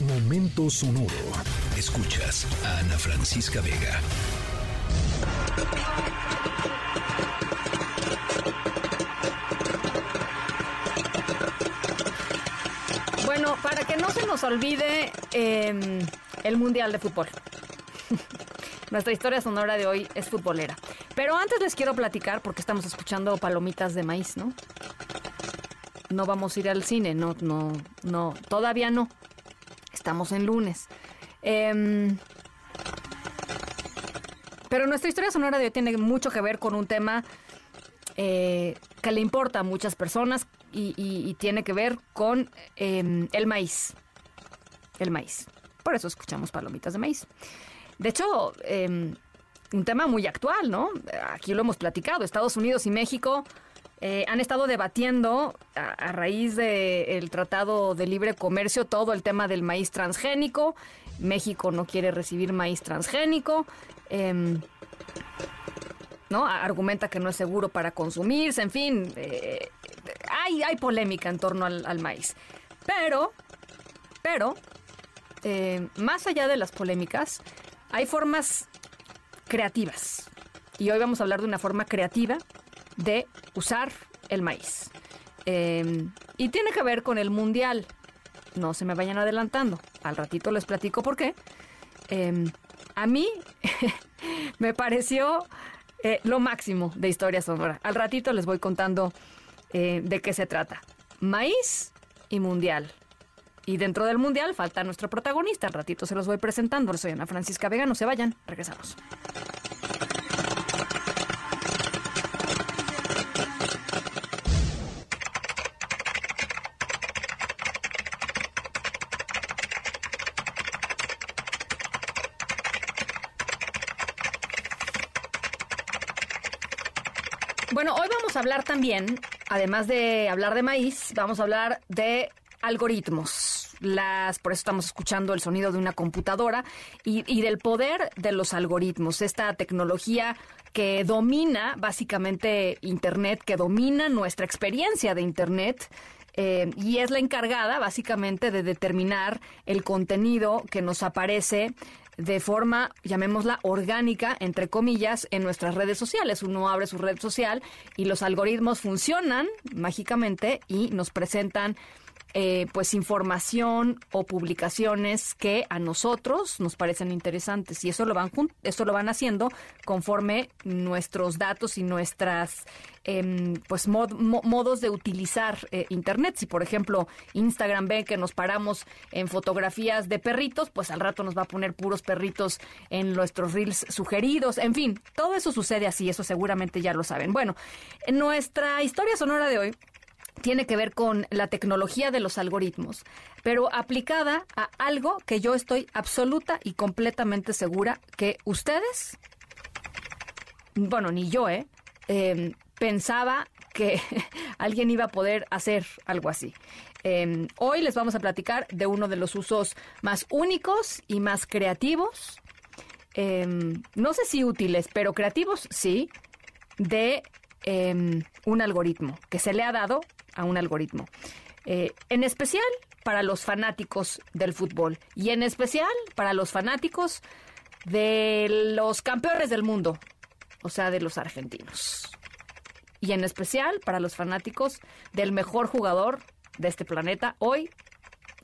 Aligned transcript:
Momento 0.00 0.70
sonoro. 0.70 1.08
Escuchas 1.76 2.46
a 2.64 2.78
Ana 2.78 2.96
Francisca 2.96 3.60
Vega. 3.60 4.00
Bueno, 13.26 13.56
para 13.60 13.84
que 13.84 13.96
no 13.96 14.10
se 14.10 14.24
nos 14.24 14.44
olvide 14.44 15.10
em, 15.32 16.06
el 16.44 16.56
Mundial 16.56 16.92
de 16.92 17.00
Fútbol. 17.00 17.26
Nuestra 18.92 19.12
historia 19.12 19.40
sonora 19.40 19.76
de 19.76 19.88
hoy 19.88 20.06
es 20.14 20.28
futbolera. 20.28 20.76
Pero 21.16 21.36
antes 21.36 21.58
les 21.60 21.74
quiero 21.74 21.94
platicar, 21.94 22.40
porque 22.40 22.60
estamos 22.60 22.86
escuchando 22.86 23.36
palomitas 23.36 23.94
de 23.94 24.04
maíz, 24.04 24.36
¿no? 24.36 24.52
No 26.10 26.24
vamos 26.24 26.56
a 26.56 26.60
ir 26.60 26.70
al 26.70 26.84
cine, 26.84 27.14
no, 27.16 27.34
no, 27.40 27.72
no, 28.04 28.34
todavía 28.48 28.92
no. 28.92 29.08
Estamos 30.08 30.32
en 30.32 30.46
lunes. 30.46 30.86
Em, 31.42 32.16
pero 34.70 34.86
nuestra 34.86 35.10
historia 35.10 35.30
sonora 35.30 35.58
de 35.58 35.66
hoy 35.66 35.70
tiene 35.70 35.94
mucho 35.98 36.30
que 36.30 36.40
ver 36.40 36.58
con 36.58 36.74
un 36.74 36.86
tema 36.86 37.26
eh, 38.16 38.78
que 39.02 39.12
le 39.12 39.20
importa 39.20 39.58
a 39.58 39.62
muchas 39.64 39.96
personas 39.96 40.46
y, 40.72 41.34
tiene 41.38 41.62
que 41.62 41.74
ver 41.74 41.98
con 42.14 42.50
em, 42.76 43.28
el 43.32 43.46
maíz. 43.46 43.92
El 44.98 45.10
maíz. 45.10 45.44
Por 45.82 45.94
eso 45.94 46.08
escuchamos 46.08 46.52
palomitas 46.52 46.94
de 46.94 47.00
maíz. 47.00 47.26
De 47.98 48.08
hecho, 48.08 48.54
em, 48.64 49.14
un 49.74 49.84
tema 49.84 50.06
muy 50.06 50.26
actual, 50.26 50.70
¿no? 50.70 50.88
Aquí 51.34 51.52
lo 51.52 51.60
hemos 51.60 51.76
platicado. 51.76 52.24
Estados 52.24 52.56
Unidos 52.56 52.86
y 52.86 52.90
México 52.90 53.44
eh, 54.00 54.24
han 54.28 54.40
estado 54.40 54.66
debatiendo 54.66 55.58
a, 55.74 56.12
raíz 56.12 56.54
del 56.56 57.30
Tratado 57.30 57.94
de 57.94 58.06
Libre 58.06 58.34
Comercio 58.34 58.84
todo 58.84 59.12
el 59.12 59.22
tema 59.22 59.48
del 59.48 59.62
maíz 59.62 59.90
transgénico. 59.90 60.76
México 61.18 61.72
no 61.72 61.84
quiere 61.84 62.10
recibir 62.10 62.52
maíz 62.52 62.82
transgénico. 62.82 63.66
em, 64.10 64.60
¿no? 66.30 66.46
Argumenta 66.46 67.08
que 67.08 67.20
no 67.20 67.30
es 67.30 67.36
seguro 67.36 67.70
para 67.70 67.90
consumirse, 67.92 68.60
en 68.60 68.70
fin, 68.70 69.12
eh, 69.16 69.70
hay, 70.30 70.62
hay 70.62 70.76
polémica 70.76 71.30
en 71.30 71.38
torno 71.38 71.64
al, 71.64 71.86
al 71.86 72.00
maíz. 72.00 72.36
Pero, 72.84 73.32
pero, 74.22 74.54
eh, 75.42 75.88
más 75.96 76.26
allá 76.26 76.46
de 76.48 76.56
las 76.56 76.70
polémicas, 76.70 77.40
hay 77.90 78.06
formas 78.06 78.68
creativas. 79.46 80.28
Y 80.78 80.90
hoy 80.90 80.98
vamos 80.98 81.20
a 81.20 81.24
hablar 81.24 81.40
de 81.40 81.46
una 81.46 81.58
forma 81.58 81.84
creativa 81.84 82.38
de 82.98 83.26
usar 83.54 83.90
el 84.28 84.42
maíz. 84.42 84.90
Eh, 85.46 86.06
y 86.36 86.50
tiene 86.50 86.72
que 86.72 86.82
ver 86.82 87.02
con 87.02 87.16
el 87.16 87.30
mundial. 87.30 87.86
No 88.54 88.74
se 88.74 88.84
me 88.84 88.94
vayan 88.94 89.16
adelantando. 89.16 89.80
Al 90.02 90.16
ratito 90.16 90.50
les 90.50 90.66
platico 90.66 91.02
por 91.02 91.16
qué. 91.16 91.34
Eh, 92.10 92.44
a 92.94 93.06
mí 93.06 93.28
me 94.58 94.74
pareció 94.74 95.46
eh, 96.02 96.20
lo 96.24 96.40
máximo 96.40 96.92
de 96.94 97.08
historia 97.08 97.42
sonora. 97.42 97.80
Al 97.82 97.94
ratito 97.94 98.32
les 98.32 98.46
voy 98.46 98.58
contando 98.58 99.12
eh, 99.72 100.00
de 100.04 100.20
qué 100.20 100.32
se 100.32 100.46
trata. 100.46 100.80
Maíz 101.20 101.92
y 102.28 102.40
mundial. 102.40 102.92
Y 103.66 103.76
dentro 103.76 104.06
del 104.06 104.18
mundial 104.18 104.54
falta 104.54 104.84
nuestro 104.84 105.10
protagonista. 105.10 105.66
Al 105.66 105.72
ratito 105.72 106.06
se 106.06 106.14
los 106.14 106.26
voy 106.26 106.38
presentando. 106.38 106.96
Soy 106.96 107.12
Ana 107.12 107.26
Francisca 107.26 107.68
Vega. 107.68 107.84
No 107.84 107.94
se 107.94 108.06
vayan. 108.06 108.34
Regresamos. 108.46 108.96
Bueno, 127.72 127.94
hoy 127.94 128.08
vamos 128.18 128.34
a 128.34 128.40
hablar 128.40 128.64
también, 128.64 129.20
además 129.50 129.86
de 129.86 130.28
hablar 130.30 130.54
de 130.54 130.62
maíz, 130.62 131.12
vamos 131.14 131.38
a 131.38 131.42
hablar 131.42 131.80
de 131.88 132.30
algoritmos. 132.62 133.76
Las, 133.80 134.38
por 134.38 134.52
eso 134.52 134.60
estamos 134.60 134.86
escuchando 134.86 135.34
el 135.34 135.40
sonido 135.40 135.70
de 135.70 135.78
una 135.78 135.92
computadora 135.92 136.64
y, 137.04 137.24
y 137.32 137.42
del 137.42 137.58
poder 137.58 138.10
de 138.16 138.32
los 138.32 138.54
algoritmos, 138.54 139.20
esta 139.22 139.52
tecnología 139.54 140.34
que 140.72 141.04
domina 141.04 141.74
básicamente 141.78 142.78
Internet, 142.80 143.42
que 143.44 143.56
domina 143.56 144.08
nuestra 144.08 144.46
experiencia 144.46 145.14
de 145.14 145.22
Internet. 145.22 145.88
eh, 146.34 146.70
y 146.76 146.98
es 146.98 147.10
la 147.10 147.18
encargada 147.18 147.78
básicamente 147.80 148.50
de 148.50 148.62
determinar 148.62 149.40
el 149.66 149.82
contenido 149.82 150.64
que 150.70 150.82
nos 150.82 151.02
aparece 151.02 151.74
de 152.18 152.40
forma, 152.40 152.90
llamémosla, 153.04 153.60
orgánica, 153.62 154.36
entre 154.40 154.68
comillas, 154.68 155.28
en 155.30 155.44
nuestras 155.44 155.76
redes 155.76 155.98
sociales. 155.98 156.42
Uno 156.42 156.68
abre 156.68 156.86
su 156.86 156.98
red 156.98 157.18
social 157.18 157.62
y 157.96 158.04
los 158.04 158.22
algoritmos 158.22 158.80
funcionan 158.80 159.46
mágicamente 159.74 160.60
y 160.66 160.88
nos 160.88 161.10
presentan 161.10 161.76
eh, 162.34 162.66
pues 162.72 162.94
información 162.94 163.98
o 164.12 164.24
publicaciones 164.24 165.34
que 165.34 165.64
a 165.70 165.78
nosotros 165.78 166.60
nos 166.60 166.76
parecen 166.76 167.10
interesantes. 167.10 167.84
Y 167.84 167.88
eso 167.88 168.04
lo 168.04 168.14
van 168.14 168.30
eso 168.62 168.84
lo 168.84 168.92
van 168.92 169.08
haciendo 169.08 169.48
conforme 169.84 170.50
nuestros 170.64 171.38
datos 171.38 171.78
y 171.78 171.82
nuestras 171.82 172.64
em, 173.04 173.54
pues 173.68 173.88
mo- 173.88 174.06
modos 174.08 174.80
de 174.80 174.90
utilizar 174.90 175.66
eh, 175.70 175.86
internet. 175.88 176.34
Si 176.36 176.46
por 176.46 176.62
ejemplo 176.62 177.08
Instagram 177.32 177.86
ve 177.86 178.04
que 178.04 178.16
nos 178.18 178.32
paramos 178.32 178.84
en 179.12 179.28
fotografías 179.28 180.08
de 180.08 180.18
perritos 180.18 180.68
pues 180.70 180.90
al 180.90 181.00
rato 181.00 181.22
nos 181.24 181.34
va 181.36 181.42
a 181.42 181.46
poner 181.46 181.72
puros 181.74 182.02
perritos 182.02 182.60
en 182.90 183.14
nuestros 183.14 183.54
reels 183.54 183.86
sugeridos. 183.88 184.58
En 184.58 184.74
fin 184.74 185.00
todo 185.14 185.34
eso 185.34 185.52
sucede 185.52 185.86
así 185.86 186.10
eso 186.10 186.22
seguramente 186.22 186.82
ya 186.82 186.92
lo 186.92 187.02
saben. 187.04 187.32
Bueno 187.32 187.56
en 188.06 188.18
nuestra 188.18 188.82
historia 188.82 189.16
sonora 189.16 189.48
de 189.48 189.58
hoy 189.58 189.76
tiene 190.38 190.66
que 190.66 190.76
ver 190.76 190.94
con 190.94 191.26
la 191.30 191.48
tecnología 191.48 192.10
de 192.10 192.20
los 192.20 192.38
algoritmos, 192.38 193.04
pero 193.42 193.72
aplicada 193.74 194.46
a 194.56 194.70
algo 194.78 195.18
que 195.26 195.40
yo 195.40 195.54
estoy 195.54 195.86
absoluta 195.92 196.60
y 196.64 196.72
completamente 196.72 197.52
segura 197.52 198.00
que 198.16 198.38
ustedes, 198.44 199.18
bueno, 200.74 201.10
ni 201.10 201.28
yo, 201.28 201.48
¿eh? 201.48 201.66
Eh, 202.08 202.54
pensaba 202.78 203.48
que 203.72 204.00
alguien 204.58 204.90
iba 204.90 205.04
a 205.04 205.08
poder 205.08 205.46
hacer 205.50 205.86
algo 206.06 206.28
así. 206.28 206.54
Eh, 207.04 207.46
hoy 207.58 207.80
les 207.80 207.94
vamos 207.94 208.14
a 208.14 208.20
platicar 208.20 208.66
de 208.68 208.86
uno 208.86 209.08
de 209.08 209.16
los 209.16 209.34
usos 209.34 209.76
más 210.02 210.26
únicos 210.30 211.02
y 211.06 211.20
más 211.20 211.46
creativos, 211.46 212.40
eh, 213.14 213.46
no 213.94 214.12
sé 214.12 214.24
si 214.24 214.44
útiles, 214.44 214.88
pero 214.92 215.12
creativos 215.12 215.68
sí, 215.70 216.10
de 216.78 217.22
un 218.46 218.62
algoritmo, 218.62 219.18
que 219.28 219.38
se 219.38 219.52
le 219.52 219.62
ha 219.62 219.72
dado 219.72 220.00
a 220.38 220.44
un 220.44 220.56
algoritmo. 220.56 221.04
Eh, 221.66 221.92
en 222.08 222.24
especial 222.24 222.64
para 223.04 223.22
los 223.22 223.44
fanáticos 223.44 224.22
del 224.32 224.54
fútbol 224.54 224.98
y 225.14 225.30
en 225.30 225.42
especial 225.42 225.90
para 226.14 226.32
los 226.32 226.50
fanáticos 226.50 227.20
de 227.84 228.74
los 228.74 229.02
campeones 229.02 229.50
del 229.50 229.62
mundo, 229.62 229.98
o 230.62 230.68
sea, 230.68 230.90
de 230.90 231.00
los 231.00 231.18
argentinos. 231.18 232.10
Y 233.00 233.12
en 233.12 233.24
especial 233.24 233.80
para 233.84 234.00
los 234.00 234.16
fanáticos 234.16 234.80
del 235.12 235.32
mejor 235.32 235.66
jugador 235.66 236.20
de 236.56 236.68
este 236.68 236.84
planeta 236.84 237.36
hoy, 237.38 237.70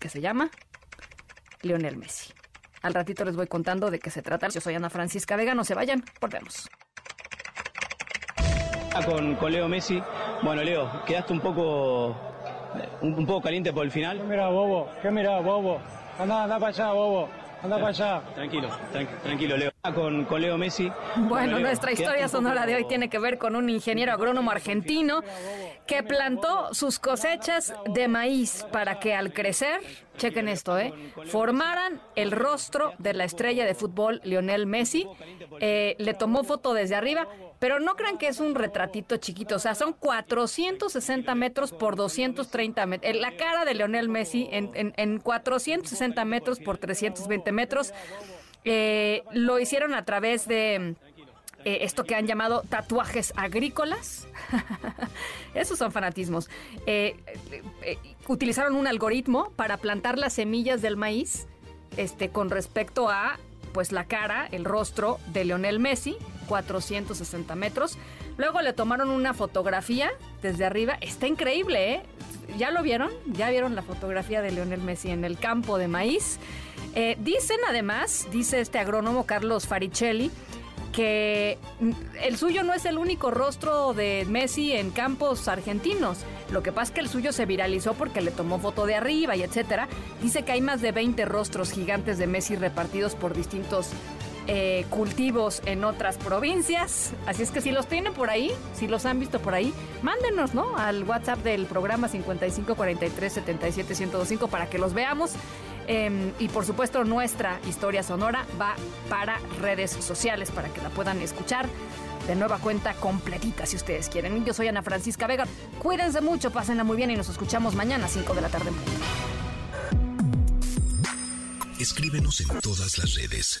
que 0.00 0.08
se 0.08 0.20
llama 0.20 0.50
Lionel 1.62 1.96
Messi. 1.96 2.32
Al 2.82 2.94
ratito 2.94 3.24
les 3.24 3.36
voy 3.36 3.46
contando 3.46 3.90
de 3.90 3.98
qué 3.98 4.10
se 4.10 4.22
trata. 4.22 4.48
Yo 4.48 4.60
soy 4.60 4.74
Ana 4.74 4.90
Francisca 4.90 5.36
Vega, 5.36 5.54
no 5.54 5.64
se 5.64 5.74
vayan, 5.74 6.02
volvemos. 6.20 6.68
Con, 9.06 9.36
con 9.36 9.52
Leo 9.52 9.68
Messi. 9.68 10.02
Bueno, 10.42 10.62
Leo, 10.62 10.90
quedaste 11.06 11.32
un 11.32 11.40
poco 11.40 12.16
un, 13.00 13.14
un 13.14 13.26
poco 13.26 13.42
caliente 13.42 13.72
por 13.72 13.84
el 13.84 13.90
¿Qué 13.90 14.00
final. 14.00 14.20
mirá, 14.24 14.48
bobo? 14.48 14.88
¿Qué 15.00 15.10
mirá, 15.10 15.38
bobo? 15.40 15.78
Anda, 16.18 16.44
anda 16.44 16.58
para 16.58 16.68
allá, 16.70 16.92
bobo. 16.92 17.28
Anda 17.62 17.76
para 17.76 17.88
allá. 17.88 18.20
Tranquilo, 18.34 18.68
tranqui- 18.92 19.20
tranquilo, 19.22 19.56
Leo. 19.56 19.70
Ah, 19.84 19.92
Con, 19.92 20.24
con 20.24 20.40
Leo 20.40 20.58
Messi. 20.58 20.90
Bueno, 21.16 21.58
Leo, 21.58 21.66
nuestra 21.66 21.92
historia 21.92 22.26
sonora 22.28 22.66
de 22.66 22.74
hoy 22.74 22.86
tiene 22.88 23.08
que 23.08 23.18
ver 23.20 23.38
con 23.38 23.54
un 23.54 23.68
ingeniero 23.70 24.12
agrónomo 24.12 24.50
argentino 24.50 25.22
que 25.86 26.02
plantó 26.02 26.74
sus 26.74 26.98
cosechas 26.98 27.72
de 27.86 28.08
maíz 28.08 28.64
para 28.72 28.98
que 29.00 29.14
al 29.14 29.32
crecer, 29.32 29.80
chequen 30.18 30.48
esto, 30.48 30.76
¿eh? 30.78 30.92
formaran 31.26 32.00
el 32.16 32.32
rostro 32.32 32.92
de 32.98 33.12
la 33.14 33.24
estrella 33.24 33.64
de 33.64 33.74
fútbol 33.74 34.20
Lionel 34.24 34.66
Messi. 34.66 35.06
Eh, 35.60 35.94
le 35.98 36.14
tomó 36.14 36.42
foto 36.44 36.74
desde 36.74 36.94
arriba, 36.96 37.26
pero 37.62 37.78
no 37.78 37.94
crean 37.94 38.18
que 38.18 38.26
es 38.26 38.40
un 38.40 38.56
retratito 38.56 39.18
chiquito, 39.18 39.54
o 39.54 39.58
sea, 39.60 39.76
son 39.76 39.92
460 39.92 41.32
metros 41.36 41.70
por 41.70 41.94
230 41.94 42.86
metros. 42.86 43.14
La 43.14 43.36
cara 43.36 43.64
de 43.64 43.72
Lionel 43.74 44.08
Messi 44.08 44.48
en, 44.50 44.72
en, 44.74 44.92
en 44.96 45.20
460 45.20 46.24
metros 46.24 46.58
por 46.58 46.78
320 46.78 47.52
metros. 47.52 47.94
Eh, 48.64 49.22
lo 49.30 49.60
hicieron 49.60 49.94
a 49.94 50.04
través 50.04 50.48
de 50.48 50.96
eh, 51.64 51.78
esto 51.82 52.02
que 52.02 52.16
han 52.16 52.26
llamado 52.26 52.62
tatuajes 52.68 53.32
agrícolas. 53.36 54.26
Esos 55.54 55.78
son 55.78 55.92
fanatismos. 55.92 56.50
Eh, 56.86 57.14
eh, 57.82 57.96
utilizaron 58.26 58.74
un 58.74 58.88
algoritmo 58.88 59.52
para 59.54 59.76
plantar 59.76 60.18
las 60.18 60.32
semillas 60.32 60.82
del 60.82 60.96
maíz 60.96 61.46
este, 61.96 62.28
con 62.28 62.50
respecto 62.50 63.08
a 63.08 63.38
pues 63.72 63.92
la 63.92 64.06
cara, 64.06 64.48
el 64.50 64.64
rostro 64.64 65.20
de 65.28 65.44
Leonel 65.44 65.78
Messi, 65.78 66.16
460 66.42 67.54
metros. 67.54 67.98
Luego 68.36 68.60
le 68.60 68.72
tomaron 68.72 69.10
una 69.10 69.34
fotografía 69.34 70.10
desde 70.42 70.64
arriba. 70.64 70.96
Está 71.00 71.26
increíble, 71.26 71.94
¿eh? 71.94 72.02
¿Ya 72.58 72.70
lo 72.70 72.82
vieron? 72.82 73.10
¿Ya 73.26 73.50
vieron 73.50 73.74
la 73.74 73.82
fotografía 73.82 74.42
de 74.42 74.50
Leonel 74.50 74.82
Messi 74.82 75.10
en 75.10 75.24
el 75.24 75.38
campo 75.38 75.78
de 75.78 75.88
maíz? 75.88 76.38
Eh, 76.94 77.16
dicen 77.20 77.58
además, 77.68 78.28
dice 78.30 78.60
este 78.60 78.78
agrónomo 78.78 79.24
Carlos 79.24 79.66
Faricelli, 79.66 80.30
que 80.92 81.58
el 82.22 82.36
suyo 82.36 82.62
no 82.62 82.74
es 82.74 82.84
el 82.84 82.98
único 82.98 83.30
rostro 83.30 83.94
de 83.94 84.26
Messi 84.28 84.72
en 84.72 84.90
campos 84.90 85.48
argentinos. 85.48 86.18
Lo 86.50 86.62
que 86.62 86.70
pasa 86.70 86.90
es 86.90 86.90
que 86.90 87.00
el 87.00 87.08
suyo 87.08 87.32
se 87.32 87.46
viralizó 87.46 87.94
porque 87.94 88.20
le 88.20 88.30
tomó 88.30 88.58
foto 88.58 88.84
de 88.84 88.94
arriba 88.94 89.34
y 89.34 89.42
etcétera. 89.42 89.88
Dice 90.20 90.42
que 90.42 90.52
hay 90.52 90.60
más 90.60 90.82
de 90.82 90.92
20 90.92 91.24
rostros 91.24 91.72
gigantes 91.72 92.18
de 92.18 92.26
Messi 92.26 92.56
repartidos 92.56 93.14
por 93.14 93.34
distintos 93.34 93.88
eh, 94.46 94.84
cultivos 94.90 95.62
en 95.66 95.84
otras 95.84 96.16
provincias. 96.18 97.12
Así 97.26 97.42
es 97.42 97.50
que 97.50 97.60
si 97.60 97.70
los 97.70 97.86
tienen 97.86 98.12
por 98.12 98.30
ahí, 98.30 98.52
si 98.74 98.88
los 98.88 99.06
han 99.06 99.20
visto 99.20 99.40
por 99.40 99.54
ahí, 99.54 99.72
mándenos, 100.02 100.54
¿no? 100.54 100.76
Al 100.76 101.04
WhatsApp 101.04 101.38
del 101.40 101.66
programa 101.66 102.08
5543 102.08 103.38
para 104.50 104.68
que 104.68 104.78
los 104.78 104.94
veamos. 104.94 105.32
Em, 105.86 106.32
y 106.38 106.48
por 106.48 106.64
supuesto 106.64 107.04
nuestra 107.04 107.60
historia 107.68 108.02
sonora 108.02 108.46
va 108.60 108.76
para 109.08 109.40
redes 109.60 109.90
sociales 109.90 110.50
para 110.50 110.68
que 110.68 110.80
la 110.80 110.90
puedan 110.90 111.20
escuchar 111.20 111.68
de 112.26 112.36
nueva 112.36 112.58
cuenta 112.58 112.94
completita 112.94 113.66
si 113.66 113.76
ustedes 113.76 114.08
quieren. 114.08 114.44
Yo 114.44 114.54
soy 114.54 114.68
Ana 114.68 114.82
Francisca 114.82 115.26
Vega. 115.26 115.46
Cuídense 115.80 116.20
mucho, 116.20 116.50
pásenla 116.50 116.84
muy 116.84 116.96
bien 116.96 117.10
y 117.10 117.16
nos 117.16 117.28
escuchamos 117.28 117.74
mañana 117.74 118.06
a 118.06 118.08
5 118.08 118.34
de 118.34 118.40
la 118.40 118.48
tarde. 118.48 118.70
Escríbenos 121.78 122.40
en 122.40 122.60
todas 122.60 122.98
las 122.98 123.14
redes. 123.14 123.60